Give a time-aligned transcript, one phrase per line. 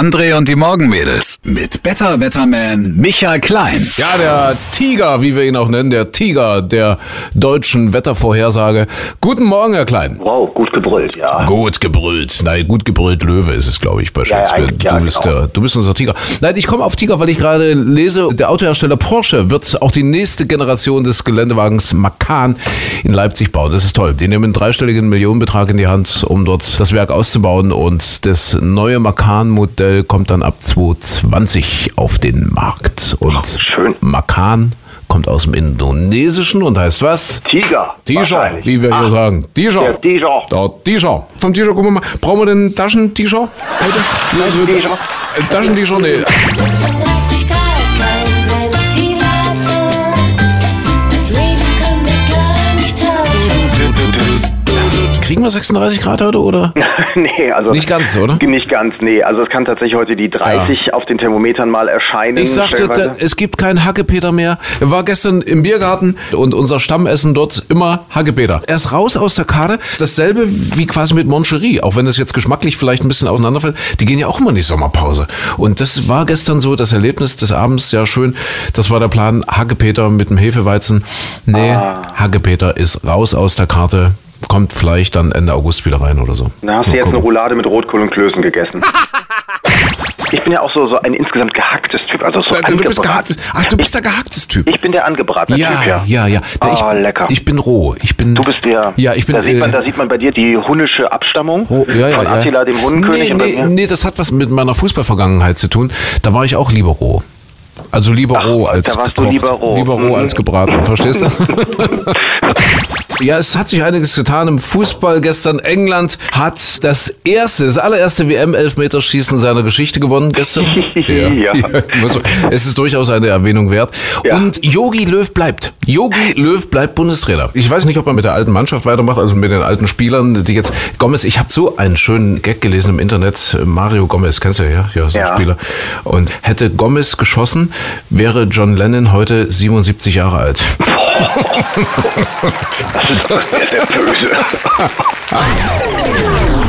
[0.00, 3.86] André und die Morgenmädels mit Better Wetterman Michael Klein.
[3.98, 6.96] Ja, der Tiger, wie wir ihn auch nennen, der Tiger der
[7.34, 8.86] deutschen Wettervorhersage.
[9.20, 10.18] Guten Morgen, Herr Klein.
[10.18, 11.44] Wow, gut gebrüllt, ja.
[11.44, 12.40] Gut gebrüllt.
[12.42, 14.78] Nein, gut gebrüllt Löwe ist es, glaube ich, bei Ja, ja, Shakespeare.
[14.82, 15.34] ja, du, bist genau.
[15.40, 16.14] der, du bist unser Tiger.
[16.40, 20.02] Nein, ich komme auf Tiger, weil ich gerade lese, der Autohersteller Porsche wird auch die
[20.02, 22.56] nächste Generation des Geländewagens Macan
[23.04, 23.70] in Leipzig bauen.
[23.70, 24.14] Das ist toll.
[24.14, 27.70] Die nehmen einen dreistelligen Millionenbetrag in die Hand, um dort das Werk auszubauen.
[27.70, 33.16] Und das neue Macan-Modell kommt dann ab 2020 auf den Markt.
[33.20, 33.94] Und schön.
[34.00, 34.72] Macan
[35.08, 37.42] kommt aus dem Indonesischen und heißt was?
[37.42, 37.94] Tiger.
[38.04, 39.44] Tiger, wie wir hier Ah, sagen.
[39.54, 39.80] Tiger.
[39.82, 40.42] Der Tiger.
[40.50, 41.26] Der Tiger.
[41.40, 42.02] Vom Tiger gucken wir mal.
[42.20, 43.40] Brauchen wir denn Taschen-T-Shirt
[43.80, 45.48] heute?
[45.50, 47.49] Taschen-T-Shirt, nee.
[55.30, 56.74] Kriegen wir 36 Grad heute, oder?
[57.14, 57.70] nee, also.
[57.70, 58.36] Nicht ganz, oder?
[58.44, 59.22] Nicht ganz, nee.
[59.22, 62.36] Also es kann tatsächlich heute die 30 auf den Thermometern mal erscheinen.
[62.38, 64.58] Ich sagte, da, es gibt keinen Hackepeter mehr.
[64.80, 68.62] Er war gestern im Biergarten und unser Stammessen dort immer Hackepeter.
[68.66, 69.78] Er ist raus aus der Karte.
[70.00, 71.80] Dasselbe wie quasi mit Moncherie.
[71.80, 73.76] Auch wenn es jetzt geschmacklich vielleicht ein bisschen auseinanderfällt.
[74.00, 75.28] Die gehen ja auch immer in die Sommerpause.
[75.58, 77.92] Und das war gestern so das Erlebnis des Abends.
[77.92, 78.34] Ja, schön.
[78.74, 79.44] Das war der Plan.
[79.46, 81.04] Hackepeter mit dem Hefeweizen.
[81.46, 82.02] Nee, Ah.
[82.16, 84.14] Hackepeter ist raus aus der Karte.
[84.48, 86.50] Kommt vielleicht dann Ende August wieder rein oder so.
[86.62, 87.16] Da hast du jetzt eine.
[87.16, 88.82] Roulade mit Rotkohl und Klößen gegessen.
[90.32, 92.22] ich bin ja auch so, so ein insgesamt gehacktes Typ.
[92.22, 94.68] Also so Du bist gehacktes, ach, du bist der gehacktes Typ.
[94.68, 96.02] Ich bin der angebratene ja, Typ, ja.
[96.06, 96.40] ja, ja.
[96.72, 97.26] Ich, lecker.
[97.28, 97.94] Ich bin roh.
[98.02, 98.34] Ich bin.
[98.34, 98.94] Du bist der.
[98.96, 99.36] Ja, ich bin.
[99.36, 102.16] Da sieht, man, äh, da sieht man bei dir die hunnische Abstammung roh- ja, ja,
[102.16, 102.32] von ja.
[102.32, 103.34] Attila, dem Hundenkönig.
[103.34, 105.92] Nee, nee, nee, das hat was mit meiner Fußballvergangenheit zu tun.
[106.22, 107.22] Da war ich auch lieber roh.
[107.90, 109.32] Also lieber Ach, roh als da warst du gekocht.
[109.32, 109.76] lieber roh.
[109.76, 110.14] Lieber roh Mhm.
[110.14, 111.26] als gebraten, verstehst du?
[113.22, 115.20] Ja, es hat sich einiges getan im Fußball.
[115.20, 120.64] Gestern England hat das erste, das allererste WM-Elfmeterschießen seiner Geschichte gewonnen gestern.
[121.06, 121.52] Ja.
[121.54, 123.92] man- Es ist durchaus eine Erwähnung wert.
[124.24, 124.36] Ja.
[124.36, 125.74] Und Yogi Löw bleibt.
[125.86, 127.50] Yogi Löw bleibt Bundestrainer.
[127.54, 130.44] Ich weiß nicht, ob er mit der alten Mannschaft weitermacht, also mit den alten Spielern,
[130.44, 133.56] die jetzt Gomez, ich habe so einen schönen Gag gelesen im Internet.
[133.64, 135.34] Mario Gomez, kennst du ja, ja, so ein Ja.
[135.34, 135.56] Spieler.
[136.04, 137.72] Und hätte Gomez geschossen,
[138.10, 140.62] wäre John Lennon heute 77 Jahre alt.
[143.28, 144.30] Das ist sehr, sehr böse.